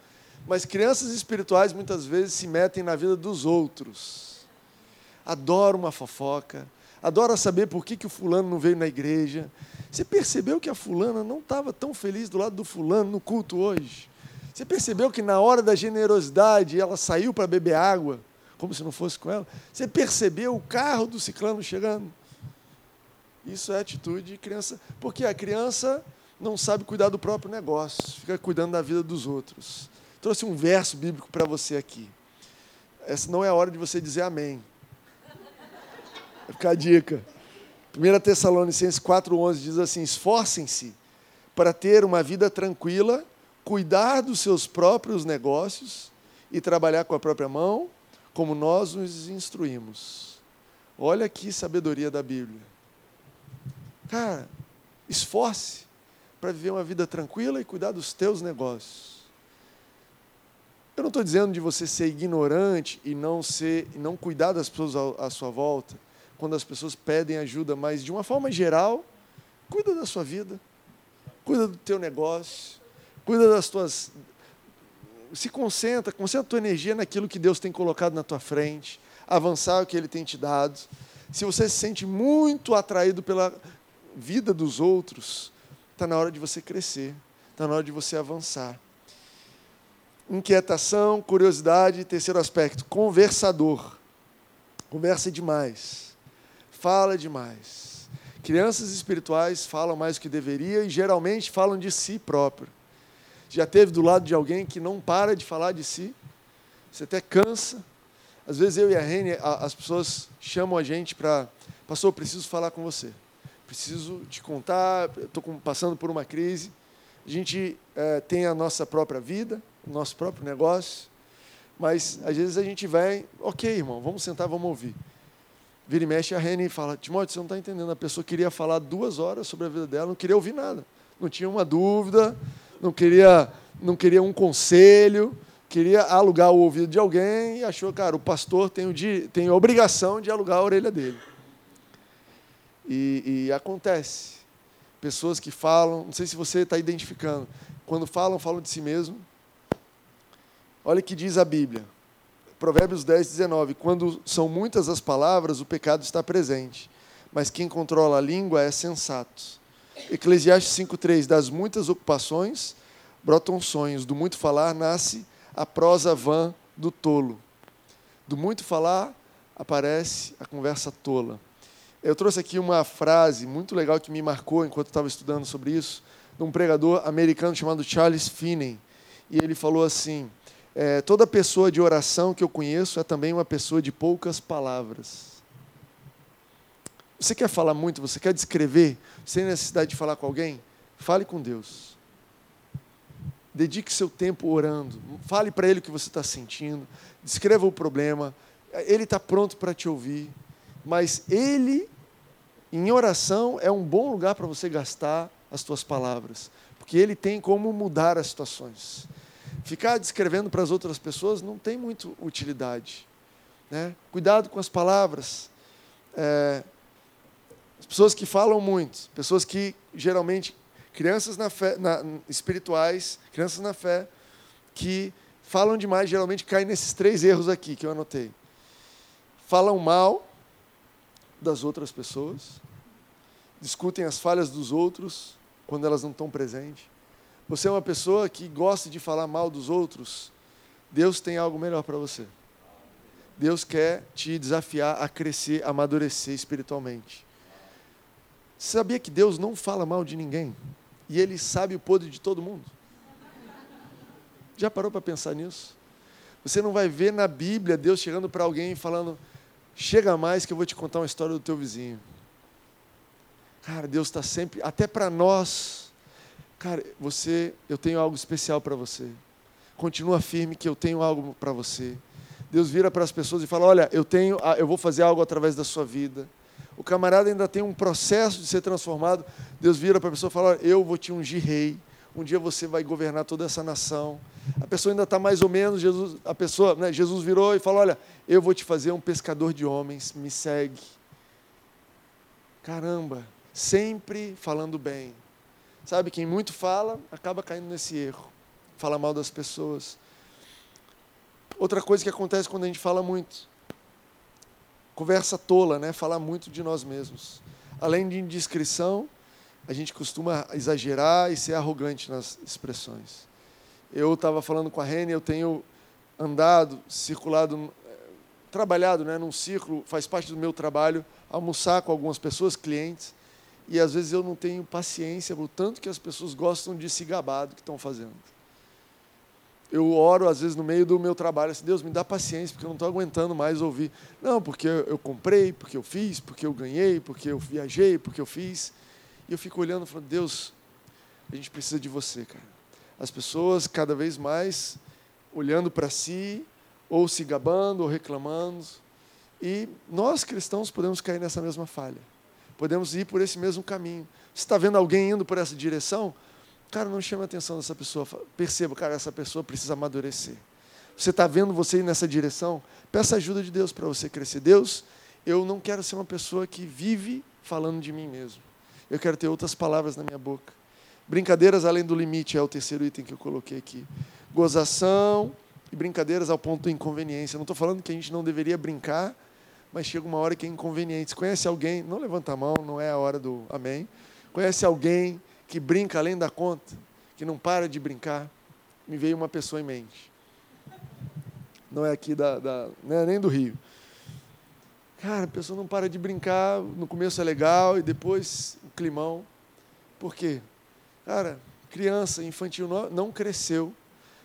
[0.44, 4.46] Mas crianças espirituais muitas vezes se metem na vida dos outros.
[5.24, 6.66] Adoram uma fofoca,
[7.00, 9.48] adoram saber por que, que o fulano não veio na igreja.
[9.90, 13.59] Você percebeu que a fulana não estava tão feliz do lado do fulano no culto
[13.59, 14.09] hoje?
[14.53, 18.20] Você percebeu que na hora da generosidade ela saiu para beber água,
[18.59, 19.46] como se não fosse com ela?
[19.72, 22.12] Você percebeu o carro do ciclano chegando?
[23.46, 26.05] Isso é atitude de criança, porque a criança
[26.40, 29.88] não sabe cuidar do próprio negócio, fica cuidando da vida dos outros.
[30.20, 32.09] Trouxe um verso bíblico para você aqui.
[33.07, 34.62] Essa não é a hora de você dizer amém.
[36.46, 37.22] Vai ficar a dica.
[37.98, 40.94] 1 Tessalonicenses 4,11 diz assim: Esforcem-se
[41.52, 43.24] para ter uma vida tranquila,
[43.64, 46.12] cuidar dos seus próprios negócios
[46.52, 47.88] e trabalhar com a própria mão,
[48.32, 50.38] como nós nos instruímos.
[50.96, 52.62] Olha que sabedoria da Bíblia.
[54.08, 54.48] Cara,
[55.08, 55.84] esforce
[56.40, 59.18] para viver uma vida tranquila e cuidar dos teus negócios.
[60.96, 64.94] Eu não estou dizendo de você ser ignorante e não ser, não cuidar das pessoas
[65.18, 65.96] à sua volta,
[66.38, 69.05] quando as pessoas pedem ajuda, mas de uma forma geral,
[69.68, 70.59] cuida da sua vida,
[71.44, 72.81] cuida do teu negócio,
[73.24, 74.12] cuida das tuas,
[75.35, 79.83] se concentra, concentra a tua energia naquilo que Deus tem colocado na tua frente, avançar
[79.83, 80.79] o que Ele tem te dado.
[81.33, 83.53] Se você se sente muito atraído pela
[84.16, 85.53] vida dos outros,
[85.92, 87.14] está na hora de você crescer,
[87.51, 88.79] está na hora de você avançar.
[90.31, 93.96] Inquietação, curiosidade, terceiro aspecto, conversador.
[94.88, 96.08] Conversa demais,
[96.81, 98.09] fala demais.
[98.43, 102.69] Crianças espirituais falam mais do que deveria e geralmente falam de si próprio.
[103.51, 106.14] Já teve do lado de alguém que não para de falar de si?
[106.93, 107.85] Você até cansa.
[108.47, 111.49] Às vezes eu e a Rene, as pessoas chamam a gente para,
[111.87, 113.12] pastor, preciso falar com você
[113.69, 116.73] preciso te contar, estou passando por uma crise.
[117.27, 121.07] A gente é, tem a nossa própria vida, nosso próprio negócio,
[121.79, 124.95] mas às vezes a gente vai, ok, irmão, vamos sentar, vamos ouvir.
[125.88, 128.51] Vira e mexe a Reni e fala, Timóteo, você não está entendendo, a pessoa queria
[128.51, 130.85] falar duas horas sobre a vida dela, não queria ouvir nada,
[131.18, 132.37] não tinha uma dúvida,
[132.79, 135.35] não queria, não queria um conselho,
[135.66, 139.48] queria alugar o ouvido de alguém e achou, cara, o pastor tem, o de, tem
[139.48, 141.18] a obrigação de alugar a orelha dele.
[142.87, 144.37] E, e acontece.
[145.01, 147.48] Pessoas que falam, não sei se você está identificando,
[147.87, 149.16] quando falam, falam de si mesmo.
[150.85, 151.83] Olha o que diz a Bíblia.
[152.59, 153.75] Provérbios 10, 19.
[153.75, 156.90] Quando são muitas as palavras, o pecado está presente,
[157.33, 159.61] mas quem controla a língua é sensato.
[160.11, 161.27] Eclesiastes 5,3.
[161.27, 162.75] Das muitas ocupações
[163.23, 167.38] brotam sonhos, do muito falar nasce a prosa vã do tolo.
[168.27, 169.14] Do muito falar
[169.55, 171.38] aparece a conversa tola.
[172.03, 176.03] Eu trouxe aqui uma frase muito legal que me marcou enquanto estava estudando sobre isso,
[176.37, 178.79] de um pregador americano chamado Charles Finney.
[179.31, 180.31] E ele falou assim:
[180.81, 185.43] é, toda pessoa de oração que eu conheço é também uma pessoa de poucas palavras.
[187.19, 190.61] Você quer falar muito, você quer descrever, sem necessidade de falar com alguém?
[190.97, 191.99] Fale com Deus.
[193.53, 195.03] Dedique seu tempo orando.
[195.27, 196.87] Fale para Ele o que você está sentindo.
[197.25, 198.33] Descreva o problema.
[198.73, 200.31] Ele está pronto para te ouvir.
[200.85, 201.88] Mas Ele,
[202.73, 206.53] em oração, é um bom lugar para você gastar as suas palavras.
[206.79, 209.09] Porque Ele tem como mudar as situações.
[209.64, 213.07] Ficar descrevendo para as outras pessoas não tem muito utilidade.
[213.71, 213.94] Né?
[214.11, 215.51] Cuidado com as palavras.
[216.16, 216.62] É,
[217.79, 220.57] as pessoas que falam muito, pessoas que geralmente
[220.92, 224.09] crianças na fé, na, espirituais, crianças na fé,
[224.75, 225.12] que
[225.44, 228.33] falam demais, geralmente caem nesses três erros aqui que eu anotei.
[229.47, 230.27] Falam mal
[231.40, 232.61] das outras pessoas,
[233.61, 236.85] discutem as falhas dos outros quando elas não estão presentes.
[237.48, 240.30] Você é uma pessoa que gosta de falar mal dos outros,
[240.90, 242.26] Deus tem algo melhor para você.
[243.37, 247.24] Deus quer te desafiar a crescer, a amadurecer espiritualmente.
[248.58, 250.54] Você sabia que Deus não fala mal de ninguém?
[251.08, 252.64] e ele sabe o podre de todo mundo.
[254.56, 255.76] Já parou para pensar nisso?
[256.44, 259.18] Você não vai ver na Bíblia Deus chegando para alguém e falando:
[259.74, 261.98] chega mais que eu vou te contar uma história do teu vizinho.
[263.62, 265.88] Cara, Deus está sempre, até para nós,
[266.59, 269.09] cara, você, eu tenho algo especial para você.
[269.77, 271.97] Continua firme que eu tenho algo para você.
[272.51, 275.55] Deus vira para as pessoas e fala: olha, eu tenho, eu vou fazer algo através
[275.55, 276.29] da sua vida
[276.79, 279.25] o camarada ainda tem um processo de ser transformado.
[279.61, 281.77] Deus vira para a pessoa e fala: Eu vou te ungir rei.
[282.14, 284.21] Um dia você vai governar toda essa nação.
[284.61, 285.81] A pessoa ainda está mais ou menos.
[285.81, 289.53] Jesus, a pessoa, né, Jesus virou e falou: Olha, eu vou te fazer um pescador
[289.53, 290.12] de homens.
[290.12, 290.81] Me segue.
[292.62, 295.12] Caramba, sempre falando bem.
[295.88, 298.31] Sabe, quem muito fala acaba caindo nesse erro.
[298.77, 299.96] Fala mal das pessoas.
[301.59, 303.48] Outra coisa que acontece quando a gente fala muito
[304.94, 305.94] conversa tola, né?
[305.94, 307.40] Falar muito de nós mesmos.
[307.81, 309.09] Além de indiscrição,
[309.66, 313.27] a gente costuma exagerar e ser arrogante nas expressões.
[313.90, 315.64] Eu estava falando com a Rene, eu tenho
[316.18, 317.96] andado, circulado, eh,
[318.51, 323.14] trabalhado né, num círculo, faz parte do meu trabalho, almoçar com algumas pessoas, clientes,
[323.68, 327.04] e às vezes eu não tenho paciência o tanto que as pessoas gostam de se
[327.04, 328.14] gabar do que estão fazendo
[329.70, 332.64] eu oro, às vezes, no meio do meu trabalho, assim, Deus, me dá paciência, porque
[332.64, 333.90] eu não estou aguentando mais ouvir.
[334.22, 338.26] Não, porque eu comprei, porque eu fiz, porque eu ganhei, porque eu viajei, porque eu
[338.26, 338.72] fiz.
[339.28, 340.54] E eu fico olhando e falando, Deus,
[341.31, 342.44] a gente precisa de você, cara.
[342.98, 344.78] As pessoas cada vez mais
[345.35, 346.44] olhando para si,
[346.88, 348.64] ou se gabando, ou reclamando.
[349.40, 352.00] E nós, cristãos, podemos cair nessa mesma falha.
[352.59, 354.07] Podemos ir por esse mesmo caminho.
[354.35, 356.12] Você está vendo alguém indo por essa direção?
[356.71, 358.07] Cara, não chama a atenção dessa pessoa.
[358.37, 360.35] Perceba, cara, essa pessoa precisa amadurecer.
[360.97, 362.61] Você está vendo você ir nessa direção?
[362.90, 364.40] Peça ajuda de Deus para você crescer.
[364.40, 364.85] Deus,
[365.25, 368.42] eu não quero ser uma pessoa que vive falando de mim mesmo.
[368.90, 370.53] Eu quero ter outras palavras na minha boca.
[371.07, 373.87] Brincadeiras além do limite é o terceiro item que eu coloquei aqui.
[374.35, 375.33] Gozação
[375.73, 377.37] e brincadeiras ao ponto de inconveniência.
[377.39, 379.14] não estou falando que a gente não deveria brincar,
[379.73, 381.14] mas chega uma hora que é inconveniente.
[381.14, 381.83] Conhece alguém?
[381.83, 383.89] Não levanta a mão, não é a hora do amém.
[384.33, 386.77] Conhece alguém que brinca além da conta,
[387.16, 388.31] que não para de brincar,
[388.87, 390.11] me veio uma pessoa em mente.
[391.71, 393.57] Não é aqui da, da é nem do Rio.
[395.01, 399.25] Cara, a pessoa não para de brincar, no começo é legal e depois o climão.
[399.99, 400.41] Por quê?
[401.05, 401.39] Cara,
[401.71, 403.73] criança, infantil não cresceu,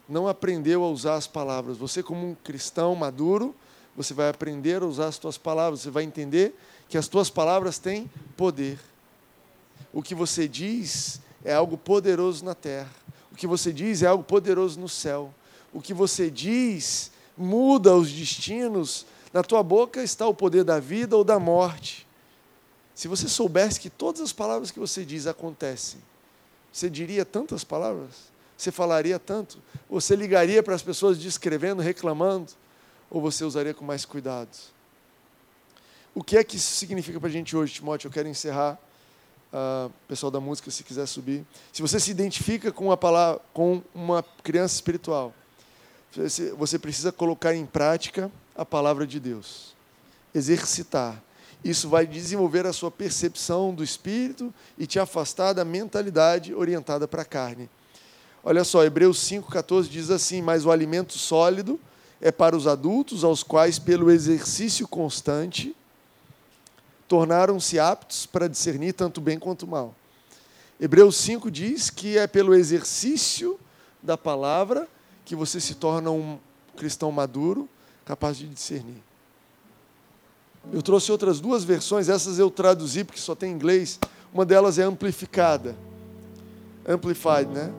[0.07, 1.77] não aprendeu a usar as palavras.
[1.77, 3.53] Você como um cristão maduro,
[3.95, 6.55] você vai aprender a usar as suas palavras, você vai entender
[6.89, 8.79] que as tuas palavras têm poder
[9.93, 12.89] o que você diz é algo poderoso na terra.
[13.31, 15.31] O que você diz é algo poderoso no céu.
[15.71, 19.05] o que você diz muda os destinos.
[19.31, 22.07] Na tua boca está o poder da vida ou da morte.
[22.93, 25.99] Se você soubesse que todas as palavras que você diz acontecem,
[26.71, 28.31] você diria tantas palavras?
[28.55, 29.57] Você falaria tanto?
[29.89, 32.51] Você ligaria para as pessoas descrevendo, reclamando?
[33.13, 34.49] Ou você usaria com mais cuidado?
[36.15, 38.07] O que é que isso significa para a gente hoje, Timóteo?
[38.07, 38.79] Eu quero encerrar.
[39.53, 41.45] Uh, pessoal da música, se quiser subir.
[41.71, 45.31] Se você se identifica com, a palavra, com uma criança espiritual,
[46.57, 49.75] você precisa colocar em prática a palavra de Deus.
[50.33, 51.21] Exercitar.
[51.63, 57.21] Isso vai desenvolver a sua percepção do espírito e te afastar da mentalidade orientada para
[57.21, 57.69] a carne.
[58.43, 61.79] Olha só, Hebreus 5,14 diz assim: Mas o alimento sólido
[62.23, 65.75] é para os adultos, aos quais, pelo exercício constante,
[67.05, 69.93] tornaram-se aptos para discernir tanto bem quanto mal.
[70.79, 73.59] Hebreus 5 diz que é pelo exercício
[74.01, 74.87] da palavra
[75.25, 76.39] que você se torna um
[76.77, 77.67] cristão maduro,
[78.05, 79.03] capaz de discernir.
[80.71, 83.99] Eu trouxe outras duas versões, essas eu traduzi porque só tem em inglês.
[84.33, 85.75] Uma delas é amplificada.
[86.87, 87.69] Amplified, né?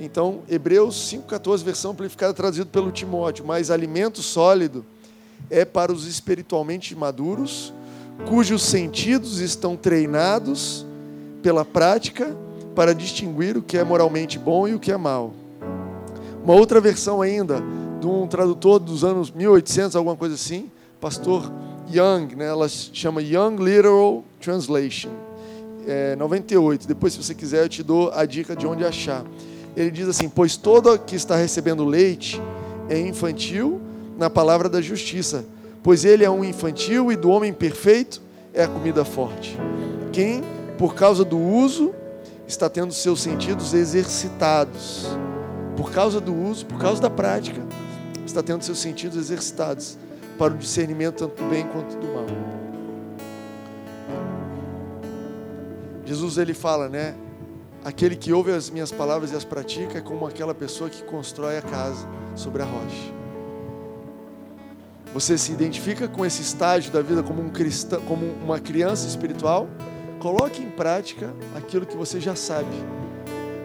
[0.00, 3.44] Então, Hebreus 5,14, versão amplificada, traduzido pelo Timóteo.
[3.44, 4.82] Mas alimento sólido
[5.50, 7.74] é para os espiritualmente maduros,
[8.26, 10.86] cujos sentidos estão treinados
[11.42, 12.34] pela prática
[12.74, 15.34] para distinguir o que é moralmente bom e o que é mal.
[16.42, 17.62] Uma outra versão ainda,
[18.00, 21.52] de um tradutor dos anos 1800, alguma coisa assim, pastor
[21.92, 22.46] Young, né?
[22.46, 25.10] ela chama Young Literal Translation,
[25.86, 26.88] é, 98.
[26.88, 29.24] Depois, se você quiser, eu te dou a dica de onde achar.
[29.80, 32.40] Ele diz assim: Pois todo que está recebendo leite
[32.88, 33.80] é infantil
[34.18, 35.44] na palavra da justiça
[35.82, 38.20] pois ele é um infantil e do homem perfeito
[38.52, 39.56] é a comida forte.
[40.12, 40.42] Quem,
[40.76, 41.94] por causa do uso,
[42.46, 45.06] está tendo seus sentidos exercitados.
[45.76, 47.62] Por causa do uso, por causa da prática,
[48.26, 49.96] está tendo seus sentidos exercitados
[50.36, 52.26] para o discernimento tanto do bem quanto do mal.
[56.04, 57.14] Jesus ele fala, né?
[57.82, 61.56] Aquele que ouve as minhas palavras e as pratica é como aquela pessoa que constrói
[61.56, 63.14] a casa sobre a rocha.
[65.14, 69.66] Você se identifica com esse estágio da vida como um cristão, como uma criança espiritual?
[70.18, 72.68] Coloque em prática aquilo que você já sabe.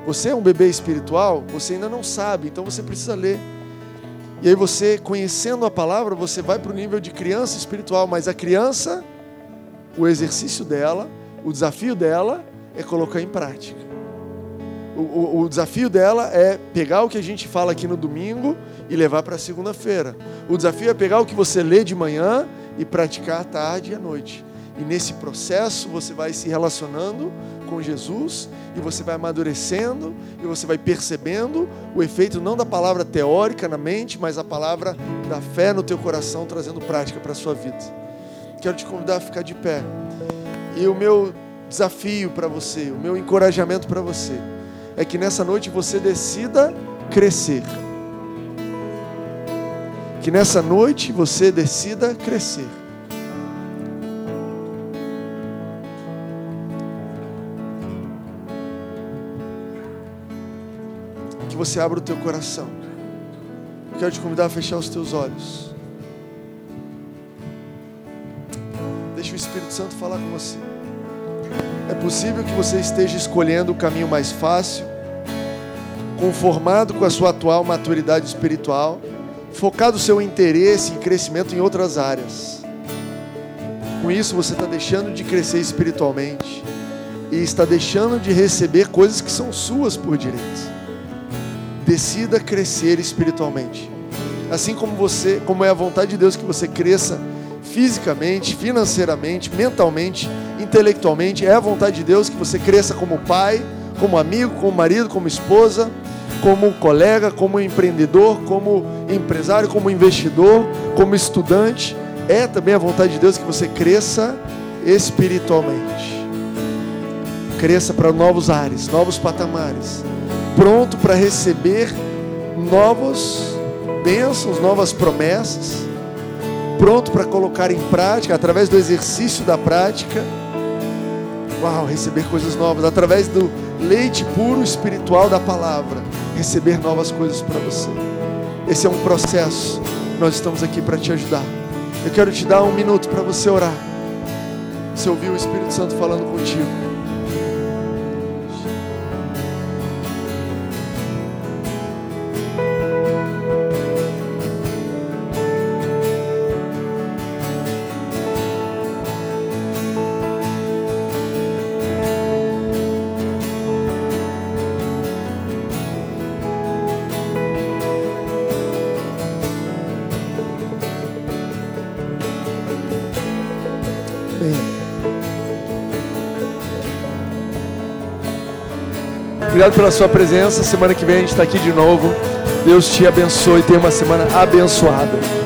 [0.07, 3.37] Você é um bebê espiritual, você ainda não sabe, então você precisa ler.
[4.41, 8.27] E aí você, conhecendo a palavra, você vai para o nível de criança espiritual, mas
[8.27, 9.03] a criança,
[9.97, 11.09] o exercício dela,
[11.43, 12.43] o desafio dela
[12.75, 13.94] é colocar em prática.
[14.95, 18.55] O, o, desafio dela é pegar o que a gente fala aqui no domingo
[18.89, 20.15] e levar para segunda-feira.
[20.47, 23.95] O desafio é pegar o que você lê de manhã e praticar à tarde e
[23.95, 24.45] à noite.
[24.79, 27.31] E nesse processo você vai se relacionando
[27.67, 33.03] com Jesus e você vai amadurecendo e você vai percebendo o efeito não da palavra
[33.03, 34.95] teórica na mente, mas a palavra
[35.27, 37.77] da fé no teu coração trazendo prática para a sua vida.
[38.61, 39.81] Quero te convidar a ficar de pé.
[40.77, 41.33] E o meu
[41.67, 44.54] desafio para você, o meu encorajamento para você
[44.97, 46.73] é que nessa noite você decida
[47.11, 47.63] crescer
[50.25, 52.65] que nessa noite você decida crescer.
[61.47, 62.67] Que você abra o teu coração.
[63.99, 65.75] Quero te convidar a fechar os teus olhos.
[69.13, 70.57] Deixa o Espírito Santo falar com você.
[71.89, 74.85] É possível que você esteja escolhendo o caminho mais fácil,
[76.19, 78.99] conformado com a sua atual maturidade espiritual
[79.55, 82.61] focado o seu interesse e crescimento em outras áreas.
[84.01, 86.63] Com isso, você está deixando de crescer espiritualmente
[87.31, 90.75] e está deixando de receber coisas que são suas por direito.
[91.85, 93.89] Decida crescer espiritualmente.
[94.51, 97.19] Assim como você, como é a vontade de Deus que você cresça
[97.63, 100.29] fisicamente, financeiramente, mentalmente,
[100.59, 103.63] intelectualmente, é a vontade de Deus que você cresça como pai,
[103.99, 105.89] como amigo, como marido, como esposa,
[106.41, 111.95] como colega, como empreendedor, como empresário, como investidor, como estudante.
[112.27, 114.35] É também a vontade de Deus que você cresça
[114.85, 116.25] espiritualmente.
[117.59, 120.03] Cresça para novos ares, novos patamares.
[120.55, 121.93] Pronto para receber
[122.57, 123.55] novos
[124.03, 125.85] bênçãos, novas promessas.
[126.77, 130.23] Pronto para colocar em prática, através do exercício da prática.
[131.61, 133.49] Uau, receber coisas novas, através do
[133.79, 136.01] leite puro espiritual da palavra
[136.35, 137.89] receber novas coisas para você.
[138.67, 139.81] Esse é um processo.
[140.19, 141.43] Nós estamos aqui para te ajudar.
[142.05, 143.73] Eu quero te dar um minuto para você orar.
[144.93, 146.84] Você ouviu o Espírito Santo falando contigo.
[179.55, 180.63] Obrigado pela sua presença.
[180.63, 182.13] Semana que vem a gente está aqui de novo.
[182.65, 183.63] Deus te abençoe.
[183.63, 185.44] Tenha uma semana abençoada.